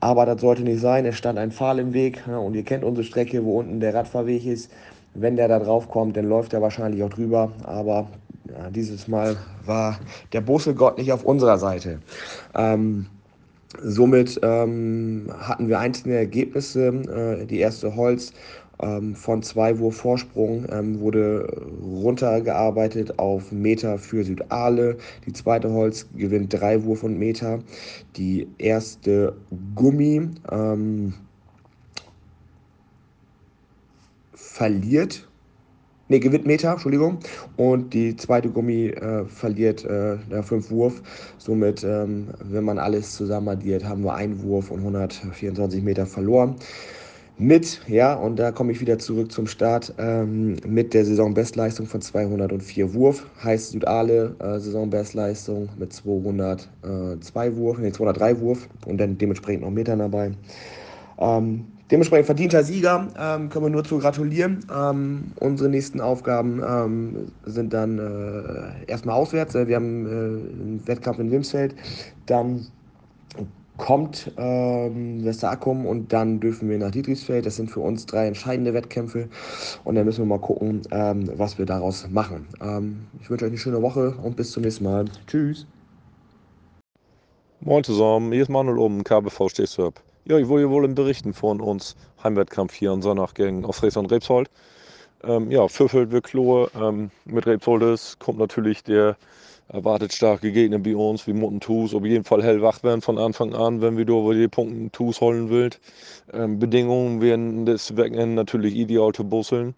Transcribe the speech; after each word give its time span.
Aber 0.00 0.26
das 0.26 0.40
sollte 0.40 0.62
nicht 0.62 0.80
sein. 0.80 1.06
Es 1.06 1.16
stand 1.16 1.38
ein 1.38 1.52
Pfahl 1.52 1.78
im 1.78 1.94
Weg 1.94 2.24
ja, 2.26 2.38
und 2.38 2.54
ihr 2.54 2.64
kennt 2.64 2.84
unsere 2.84 3.04
Strecke, 3.04 3.44
wo 3.44 3.58
unten 3.58 3.80
der 3.80 3.94
Radfahrweg 3.94 4.44
ist. 4.46 4.70
Wenn 5.14 5.36
der 5.36 5.48
da 5.48 5.58
drauf 5.60 5.88
kommt, 5.88 6.16
dann 6.16 6.28
läuft 6.28 6.52
er 6.54 6.62
wahrscheinlich 6.62 7.02
auch 7.02 7.10
drüber. 7.10 7.52
Aber 7.62 8.08
ja, 8.50 8.70
dieses 8.70 9.08
Mal 9.08 9.36
war 9.64 9.98
der 10.32 10.40
Busselgott 10.40 10.98
nicht 10.98 11.12
auf 11.12 11.24
unserer 11.24 11.58
Seite. 11.58 12.00
Ähm, 12.54 13.06
Somit 13.82 14.38
ähm, 14.42 15.28
hatten 15.36 15.68
wir 15.68 15.78
einzelne 15.78 16.14
Ergebnisse. 16.16 16.88
Äh, 16.88 17.46
die 17.46 17.58
erste 17.58 17.96
Holz 17.96 18.32
ähm, 18.80 19.14
von 19.14 19.42
zwei 19.42 19.78
Wurf 19.78 19.96
Vorsprung 19.96 20.66
ähm, 20.70 21.00
wurde 21.00 21.46
runtergearbeitet 21.82 23.18
auf 23.18 23.50
Meter 23.50 23.98
für 23.98 24.24
Südale. 24.24 24.96
Die 25.26 25.32
zweite 25.32 25.70
Holz 25.72 26.06
gewinnt 26.16 26.52
drei 26.52 26.84
Wurf 26.84 27.02
und 27.02 27.18
Meter. 27.18 27.60
Die 28.16 28.48
erste 28.58 29.34
Gummi 29.74 30.28
ähm, 30.50 31.14
verliert 34.34 35.28
Ne, 36.08 36.20
gewinnt 36.20 36.46
Meter, 36.46 36.72
Entschuldigung. 36.72 37.18
Und 37.56 37.94
die 37.94 38.14
zweite 38.16 38.50
Gummi 38.50 38.88
äh, 38.88 39.24
verliert 39.24 39.84
äh, 39.86 40.18
5 40.42 40.70
Wurf. 40.70 41.02
Somit, 41.38 41.82
ähm, 41.82 42.28
wenn 42.40 42.64
man 42.64 42.78
alles 42.78 43.14
zusammen 43.14 43.48
addiert, 43.48 43.84
haben 43.84 44.04
wir 44.04 44.14
einen 44.14 44.42
Wurf 44.42 44.70
und 44.70 44.80
124 44.80 45.82
Meter 45.82 46.04
verloren. 46.04 46.56
Mit, 47.38 47.80
ja, 47.88 48.14
und 48.14 48.38
da 48.38 48.52
komme 48.52 48.70
ich 48.70 48.80
wieder 48.80 48.98
zurück 48.98 49.32
zum 49.32 49.46
Start, 49.48 49.92
ähm, 49.98 50.56
mit 50.66 50.94
der 50.94 51.04
Saisonbestleistung 51.04 51.86
von 51.86 52.00
204 52.00 52.94
Wurf. 52.94 53.26
Heißt 53.42 53.70
Südale 53.72 54.36
äh, 54.38 54.60
Saisonbestleistung 54.60 55.70
mit 55.78 55.92
202 55.92 57.56
Wurf, 57.56 57.78
ne, 57.78 57.90
203 57.90 58.40
Wurf 58.40 58.68
und 58.86 58.98
dann 58.98 59.18
dementsprechend 59.18 59.62
noch 59.62 59.70
Metern 59.70 59.98
dabei. 60.00 60.32
Ähm, 61.18 61.64
Dementsprechend 61.90 62.26
verdienter 62.26 62.64
Sieger, 62.64 63.08
ähm, 63.18 63.50
können 63.50 63.66
wir 63.66 63.70
nur 63.70 63.84
zu 63.84 63.98
gratulieren. 63.98 64.64
Ähm, 64.74 65.32
unsere 65.40 65.68
nächsten 65.68 66.00
Aufgaben 66.00 66.62
ähm, 66.66 67.32
sind 67.44 67.74
dann 67.74 67.98
äh, 67.98 68.90
erstmal 68.90 69.16
auswärts. 69.16 69.54
Äh, 69.54 69.68
wir 69.68 69.76
haben 69.76 70.06
äh, 70.06 70.08
einen 70.08 70.82
Wettkampf 70.86 71.18
in 71.18 71.30
Wimsfeld. 71.30 71.74
Dann 72.26 72.66
kommt 73.76 74.30
ähm, 74.36 75.24
Westerackum 75.24 75.86
und 75.86 76.12
dann 76.12 76.40
dürfen 76.40 76.68
wir 76.68 76.78
nach 76.78 76.90
Dietrichsfeld. 76.90 77.44
Das 77.44 77.56
sind 77.56 77.70
für 77.70 77.80
uns 77.80 78.06
drei 78.06 78.26
entscheidende 78.26 78.72
Wettkämpfe 78.72 79.28
und 79.84 79.94
dann 79.96 80.04
müssen 80.04 80.20
wir 80.20 80.26
mal 80.26 80.40
gucken, 80.40 80.82
ähm, 80.90 81.30
was 81.36 81.58
wir 81.58 81.66
daraus 81.66 82.08
machen. 82.10 82.46
Ähm, 82.60 83.06
ich 83.20 83.28
wünsche 83.28 83.44
euch 83.44 83.50
eine 83.50 83.58
schöne 83.58 83.82
Woche 83.82 84.14
und 84.22 84.36
bis 84.36 84.52
zum 84.52 84.62
nächsten 84.62 84.84
Mal. 84.84 85.06
Tschüss. 85.26 85.66
Moin 87.60 87.82
zusammen, 87.82 88.30
hier 88.32 88.42
ist 88.42 88.48
Manuel 88.48 88.78
um 88.78 89.02
KBV 89.02 89.48
Stehswerb. 89.48 90.00
Ja, 90.26 90.38
ich 90.38 90.48
wollte 90.48 90.70
wohl 90.70 90.88
berichten 90.88 91.34
von 91.34 91.60
uns 91.60 91.96
Heimwettkampf 92.22 92.72
hier 92.72 92.92
in 92.92 93.02
Sonnach 93.02 93.34
gegen 93.34 93.62
Ostfries 93.66 93.98
und 93.98 94.10
Rebsold. 94.10 94.48
Ähm, 95.22 95.50
ja, 95.50 95.68
Pfiffelt 95.68 96.12
wir 96.12 96.22
Klohe. 96.22 96.70
Ähm, 96.74 97.10
mit 97.26 97.46
Rebsoldes 97.46 98.18
kommt 98.18 98.38
natürlich 98.38 98.82
der 98.82 99.18
erwartet 99.68 100.14
starke 100.14 100.50
Gegner 100.50 100.78
bei 100.78 100.96
uns, 100.96 101.26
wie 101.26 101.34
Mutten 101.34 101.60
Tus. 101.60 101.94
Auf 101.94 102.06
jeden 102.06 102.24
Fall 102.24 102.42
hellwach 102.42 102.82
werden 102.82 103.02
von 103.02 103.18
Anfang 103.18 103.54
an, 103.54 103.82
wenn 103.82 103.98
wir 103.98 104.08
über 104.08 104.34
die 104.34 104.48
Punkte 104.48 104.90
Tus 104.92 105.20
holen 105.20 105.50
will. 105.50 105.68
Ähm, 106.32 106.58
Bedingungen 106.58 107.20
werden 107.20 107.66
das 107.66 107.94
Wochenende 107.94 108.34
natürlich 108.34 108.74
ideal 108.76 109.12
zu 109.12 109.24
busseln. 109.24 109.74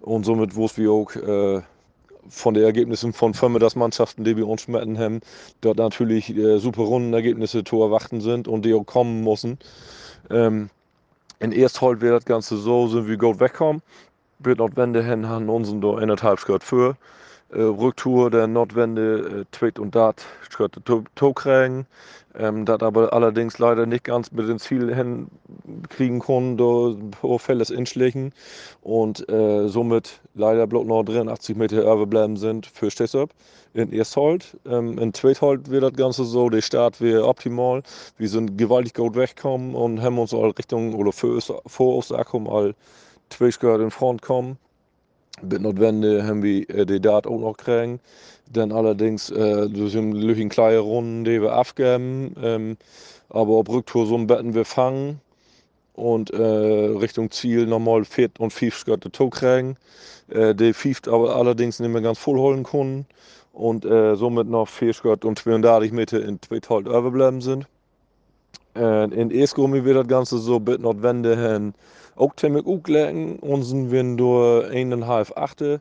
Und 0.00 0.24
somit 0.24 0.56
wussten 0.56 0.82
wir 0.82 0.90
auch, 0.90 1.14
äh, 1.14 1.62
von 2.28 2.54
den 2.54 2.64
Ergebnissen 2.64 3.12
von 3.12 3.34
das 3.60 3.76
Mannschaften, 3.76 4.24
die 4.24 4.36
wir 4.36 4.48
uns 4.48 4.62
schmetten 4.62 4.98
haben, 4.98 5.20
dort 5.60 5.78
natürlich 5.78 6.34
äh, 6.36 6.58
super 6.58 6.82
Rundenergebnisse 6.82 7.64
zu 7.64 7.82
erwarten 7.82 8.20
sind 8.20 8.48
und 8.48 8.64
die 8.64 8.74
auch 8.74 8.84
kommen 8.84 9.22
müssen. 9.22 9.58
Ähm, 10.30 10.70
in 11.40 11.52
Ersthold 11.52 12.00
wird 12.00 12.14
das 12.14 12.24
Ganze 12.24 12.56
so, 12.56 12.88
sind 12.88 13.06
wir 13.06 13.16
gut 13.16 13.40
wegkommen. 13.40 13.82
Wird 14.38 14.58
notwendig 14.58 15.06
haben 15.06 15.48
unseren 15.48 15.80
da 15.80 15.96
eineinhalb 15.96 16.40
Skirt 16.40 16.64
für. 16.64 16.96
Äh, 17.54 17.62
Rücktour 17.62 18.30
der 18.30 18.46
Notwende, 18.46 19.42
äh, 19.42 19.44
Tweet 19.52 19.78
und 19.78 19.94
Dat, 19.94 20.24
Skirt 20.50 20.76
to 21.14 21.32
kriegen. 21.32 21.86
Ähm, 22.36 22.64
das 22.64 22.80
aber 22.80 23.12
allerdings 23.12 23.60
leider 23.60 23.86
nicht 23.86 24.04
ganz 24.04 24.32
mit 24.32 24.48
dem 24.48 24.58
Ziel 24.58 24.92
hinkriegen 24.92 26.18
konnten, 26.18 26.56
da 26.56 27.38
Fälles 27.38 27.70
inschlichen 27.70 28.32
und 28.82 29.28
äh, 29.28 29.68
somit 29.68 30.20
leider 30.34 30.66
bloß 30.66 30.84
noch 30.84 31.04
83 31.04 31.56
Meter 31.56 31.82
überbleiben 31.82 32.36
sind 32.36 32.66
für 32.66 32.90
Stessop 32.90 33.30
in 33.72 33.92
Ersthold. 33.92 34.58
Ähm, 34.66 34.98
in 34.98 35.14
Zweithold 35.14 35.70
wird 35.70 35.84
das 35.84 35.92
Ganze 35.92 36.24
so, 36.24 36.48
der 36.48 36.62
Start 36.62 37.00
wäre 37.00 37.24
optimal. 37.28 37.84
Wir 38.18 38.28
sind 38.28 38.58
gewaltig 38.58 38.94
gut 38.94 39.14
weggekommen 39.14 39.76
und 39.76 40.02
haben 40.02 40.18
uns 40.18 40.34
all 40.34 40.50
Richtung 40.50 40.94
oder 40.94 41.12
vor, 41.12 41.40
vor 41.66 42.04
angekommen, 42.10 42.48
all 42.48 42.74
zwei 43.30 43.50
in 43.76 43.90
Front 43.92 44.22
kommen. 44.22 44.58
Mit 45.42 45.62
notwendig 45.62 46.22
haben 46.22 46.42
wir 46.42 46.68
äh, 46.70 46.86
die 46.86 47.00
Daten 47.00 47.28
auch 47.28 47.40
noch 47.40 47.56
kriegen. 47.56 48.00
Dann 48.52 48.72
allerdings 48.72 49.30
äh, 49.30 49.68
durch 49.68 49.96
eine 49.96 50.48
kleine 50.48 50.78
Runden, 50.78 51.24
die 51.24 51.40
wir 51.42 51.52
abgeben. 51.52 52.34
Ähm, 52.42 52.76
aber 53.30 53.54
auf 53.54 53.68
Rücktour 53.68 54.06
so 54.06 54.16
ein 54.16 54.26
Betten 54.26 54.54
wir 54.54 54.64
fangen 54.64 55.20
und 55.94 56.30
äh, 56.30 56.36
Richtung 56.36 57.30
Ziel 57.30 57.66
nochmal 57.66 58.04
viert 58.04 58.38
und 58.40 58.52
fünf 58.52 58.76
Schritte 58.76 59.10
zu 59.12 59.30
kriegen. 59.30 59.76
Äh, 60.28 60.54
die 60.54 60.72
fünft 60.72 61.08
aber 61.08 61.36
allerdings 61.36 61.80
nicht 61.80 61.90
mehr 61.90 62.02
ganz 62.02 62.18
voll 62.18 62.38
holen 62.38 62.64
können 62.64 63.06
und 63.52 63.84
äh, 63.84 64.16
somit 64.16 64.48
noch 64.48 64.68
vier 64.68 64.92
Schritte 64.92 65.26
und 65.26 65.38
32 65.38 65.92
Meter 65.92 66.22
in 66.24 66.40
zwei 66.42 66.60
Teil 66.60 66.80
überbleiben 66.82 67.40
sind. 67.40 67.66
In 68.74 69.30
Esgummi 69.30 69.84
wird 69.84 69.96
das 69.96 70.08
Ganze 70.08 70.38
so 70.38 70.58
mit 70.58 70.80
notwendig 70.80 71.38
hin 71.38 71.74
auch 72.16 72.34
ziemlich 72.36 72.64
gut 72.64 72.88
legen. 72.88 73.38
Unseren 73.40 73.90
wir 73.90 74.02
durch 74.16 74.70
eineinhalb 74.70 75.36
Achte. 75.36 75.80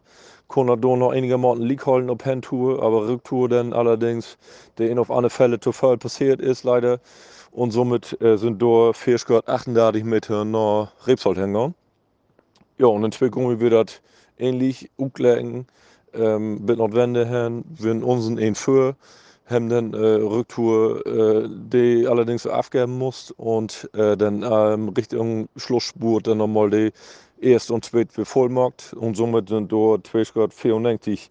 Können 0.49 0.79
da 0.79 0.95
noch 0.95 1.11
einige 1.11 1.37
Monate 1.37 1.65
League 1.65 1.85
holen 1.85 2.09
auf 2.09 2.25
Handtour, 2.25 2.83
aber 2.83 3.07
Rücktour 3.07 3.49
dann 3.49 3.73
allerdings, 3.73 4.37
der 4.77 4.89
in 4.89 4.99
auf 4.99 5.09
alle 5.09 5.29
Fälle 5.29 5.59
zu 5.59 5.71
voll 5.71 5.97
passiert 5.97 6.41
ist, 6.41 6.63
leider. 6.63 6.99
Und 7.51 7.71
somit 7.71 8.19
äh, 8.21 8.37
sind 8.37 8.61
durch 8.61 8.97
438 8.97 10.03
Meter 10.03 10.45
nach 10.45 10.91
Rebsold 11.07 11.37
hingegangen. 11.37 11.75
Ja, 12.77 12.87
und 12.87 12.99
in 12.99 13.05
Entwicklung 13.05 13.59
wird 13.59 13.73
das 13.73 14.01
ähnlich 14.37 14.89
gut 14.97 15.19
legen. 15.19 15.67
Ähm, 16.13 16.63
mit 16.65 16.77
notwendig 16.77 17.27
hin, 17.27 17.63
wir 17.67 18.05
unseren 18.05 18.37
ein 18.37 18.53
für 18.53 18.95
dann 19.69 19.93
äh, 19.93 19.97
Rücktour, 19.97 21.05
äh, 21.05 21.47
die 21.49 22.07
allerdings 22.07 22.45
abgeben 22.47 22.97
muss 22.97 23.31
und 23.31 23.89
äh, 23.93 24.17
dann 24.17 24.43
ähm, 24.43 24.89
Richtung 24.89 25.49
Schlussspur 25.55 26.21
dann 26.21 26.39
nochmal 26.39 26.69
die 26.69 26.91
erste 27.39 27.73
und 27.73 27.85
zweite 27.85 28.13
für 28.13 28.25
Vollmarkt 28.25 28.93
und 28.93 29.15
somit 29.15 29.49
sind 29.49 29.71
dort 29.71 30.07
294 30.07 31.29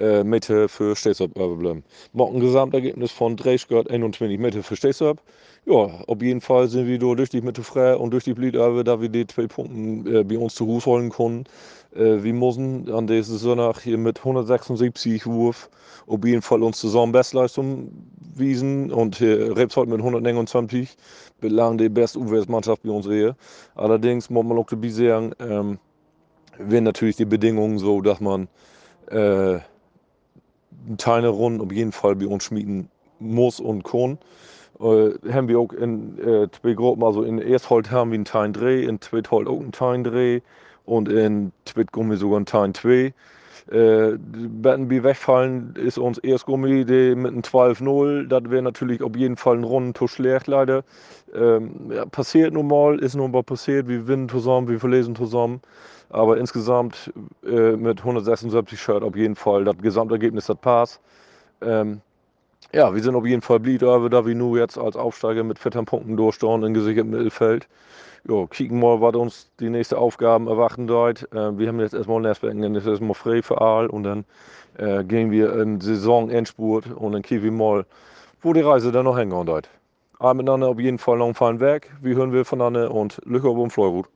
äh, 0.00 0.24
Mitte 0.24 0.68
für 0.68 0.96
Stesop 0.96 1.36
überbleiben. 1.36 1.84
Macht 2.12 2.32
ein 2.32 2.40
Gesamtergebnis 2.40 3.12
von 3.12 3.36
30 3.36 3.68
Grad 3.68 3.90
21 3.90 4.38
Mitte 4.38 4.62
für 4.62 4.76
Stesop. 4.76 5.20
Ja, 5.66 5.74
auf 6.06 6.22
jeden 6.22 6.40
Fall 6.40 6.68
sind 6.68 6.86
wir 6.86 6.98
durch 6.98 7.28
die 7.28 7.42
Mitte 7.42 7.62
frei 7.62 7.94
und 7.96 8.12
durch 8.12 8.24
die 8.24 8.34
Blüte, 8.34 8.82
da 8.82 9.00
wir 9.00 9.08
die 9.08 9.26
zwei 9.26 9.46
Punkte 9.46 10.20
äh, 10.20 10.24
bei 10.24 10.38
uns 10.38 10.54
zu 10.54 10.66
Hause 10.66 10.86
holen 10.86 11.10
konnten. 11.10 11.44
Äh, 11.94 12.22
wir 12.22 12.32
müssen 12.32 12.90
an 12.90 13.06
dieser 13.06 13.36
Sonntag 13.36 13.80
hier 13.80 13.98
mit 13.98 14.18
176 14.18 15.26
Wurf 15.26 15.68
auf 16.06 16.24
jeden 16.24 16.42
Fall 16.42 16.62
uns 16.62 16.78
zusammen 16.78 17.12
Bestleistung 17.12 17.90
wiesen 18.34 18.90
und 18.92 19.16
hier 19.16 19.56
Rebshold 19.56 19.88
mit 19.88 19.98
129 19.98 20.96
belang 21.40 21.78
die 21.78 21.88
beste 21.88 22.18
UWS-Mannschaft 22.18 22.82
bei 22.82 22.90
uns 22.90 23.06
hier. 23.06 23.36
Allerdings 23.74 24.30
muss 24.30 24.44
man 24.44 24.58
auch 24.58 24.66
dabei 24.66 24.88
sagen, 24.88 25.32
ähm, 25.38 25.78
wären 26.58 26.84
natürlich 26.84 27.16
die 27.16 27.24
Bedingungen 27.24 27.78
so, 27.78 28.00
dass 28.00 28.20
man 28.20 28.48
äh, 29.10 29.58
eine 31.04 31.28
Runde 31.28 31.64
auf 31.64 31.72
jeden 31.72 31.92
Fall 31.92 32.16
bei 32.16 32.26
uns 32.26 32.44
schmieden 32.44 32.88
muss 33.18 33.60
und 33.60 33.84
kann. 33.84 34.18
Äh, 34.80 35.32
haben 35.32 35.48
wir 35.48 35.58
auch 35.58 35.72
in 35.72 36.18
äh, 36.18 36.48
zwei 36.50 36.72
Gruppen, 36.72 37.04
also 37.04 37.22
in 37.22 37.38
Ersthold 37.38 37.90
haben 37.90 38.10
wir 38.12 38.16
einen 38.16 38.24
Teil 38.24 38.52
3, 38.52 38.80
in 38.80 39.00
Zweithold 39.00 39.46
auch 39.46 39.60
einen 39.60 39.72
Teil 39.72 40.02
3 40.02 40.42
und 40.86 41.08
in 41.08 41.52
Zweitgummi 41.66 42.16
sogar 42.16 42.38
einen 42.38 42.46
Teil 42.46 42.72
2. 42.72 43.12
Äh, 43.70 44.16
Bettenby 44.18 45.02
wegfallen 45.02 45.74
ist 45.76 45.98
uns 45.98 46.18
erst 46.18 46.46
Gummi 46.46 46.84
die 46.84 47.14
mit 47.14 47.32
einem 47.32 47.42
12-0. 47.42 48.28
Das 48.28 48.50
wäre 48.50 48.62
natürlich 48.62 49.02
auf 49.02 49.16
jeden 49.16 49.36
Fall 49.36 49.56
ein 49.56 49.64
Runden 49.64 49.94
zu 49.94 50.08
schlecht, 50.08 50.46
leider. 50.46 50.84
Ähm, 51.34 51.90
ja, 51.90 52.06
passiert 52.06 52.52
nun 52.52 52.66
mal, 52.68 52.98
ist 52.98 53.14
nun 53.14 53.30
mal 53.30 53.42
passiert. 53.42 53.88
Wir 53.88 53.98
gewinnen 53.98 54.28
zusammen, 54.28 54.68
wir 54.68 54.80
verlesen 54.80 55.14
zusammen. 55.14 55.60
Aber 56.08 56.38
insgesamt 56.38 57.12
äh, 57.44 57.76
mit 57.76 58.00
176 58.00 58.80
Shirt 58.80 59.02
auf 59.02 59.14
jeden 59.14 59.36
Fall 59.36 59.64
das 59.64 59.78
Gesamtergebnis 59.78 60.48
hat 60.48 60.60
passt. 60.60 61.00
Ähm, 61.60 62.00
ja, 62.72 62.94
wir 62.94 63.02
sind 63.02 63.14
auf 63.14 63.26
jeden 63.26 63.42
Fall 63.42 63.60
blieb, 63.60 63.80
da 63.80 64.26
wir 64.26 64.34
nur 64.34 64.58
jetzt 64.58 64.78
als 64.78 64.96
Aufsteiger 64.96 65.42
mit 65.42 65.58
14 65.58 65.84
Punkten 65.86 66.16
durchstehen 66.16 66.62
in 66.62 66.74
gesichertem 66.74 67.10
Mittelfeld. 67.10 67.68
Ja, 68.28 68.46
kicken 68.46 68.78
mal, 68.78 69.00
was 69.00 69.14
uns 69.14 69.50
die 69.60 69.70
nächsten 69.70 69.94
Aufgaben 69.94 70.46
erwarten 70.46 70.86
dort. 70.86 71.22
Äh, 71.32 71.58
wir 71.58 71.68
haben 71.68 71.80
jetzt 71.80 71.94
erstmal 71.94 72.20
Netzwerken, 72.20 72.60
dann 72.60 72.74
ist 72.74 72.86
erstmal 72.86 73.14
frei 73.14 73.42
für 73.42 73.60
Aal 73.60 73.86
und 73.86 74.04
dann 74.04 74.24
äh, 74.76 75.04
gehen 75.04 75.30
wir 75.30 75.54
in 75.60 75.80
Saisonendspurt 75.80 76.92
und 76.92 77.12
dann 77.12 77.22
kicken 77.22 77.44
wir 77.44 77.52
mal, 77.52 77.86
wo 78.42 78.52
die 78.52 78.60
Reise 78.60 78.92
dann 78.92 79.04
noch 79.04 79.16
hängen 79.16 79.46
dort. 79.46 79.68
Aber 80.18 80.34
miteinander 80.34 80.68
auf 80.68 80.78
jeden 80.78 80.98
Fall 80.98 81.16
noch 81.16 81.26
einen 81.26 81.34
feinen 81.34 81.60
Weg. 81.60 81.90
Wir 82.02 82.14
hören 82.14 82.32
wir 82.32 82.44
voneinander 82.44 82.90
und 82.92 83.20
Glück 83.24 83.44
auf 83.46 83.56
dem 83.56 83.70
Fleurut. 83.70 84.06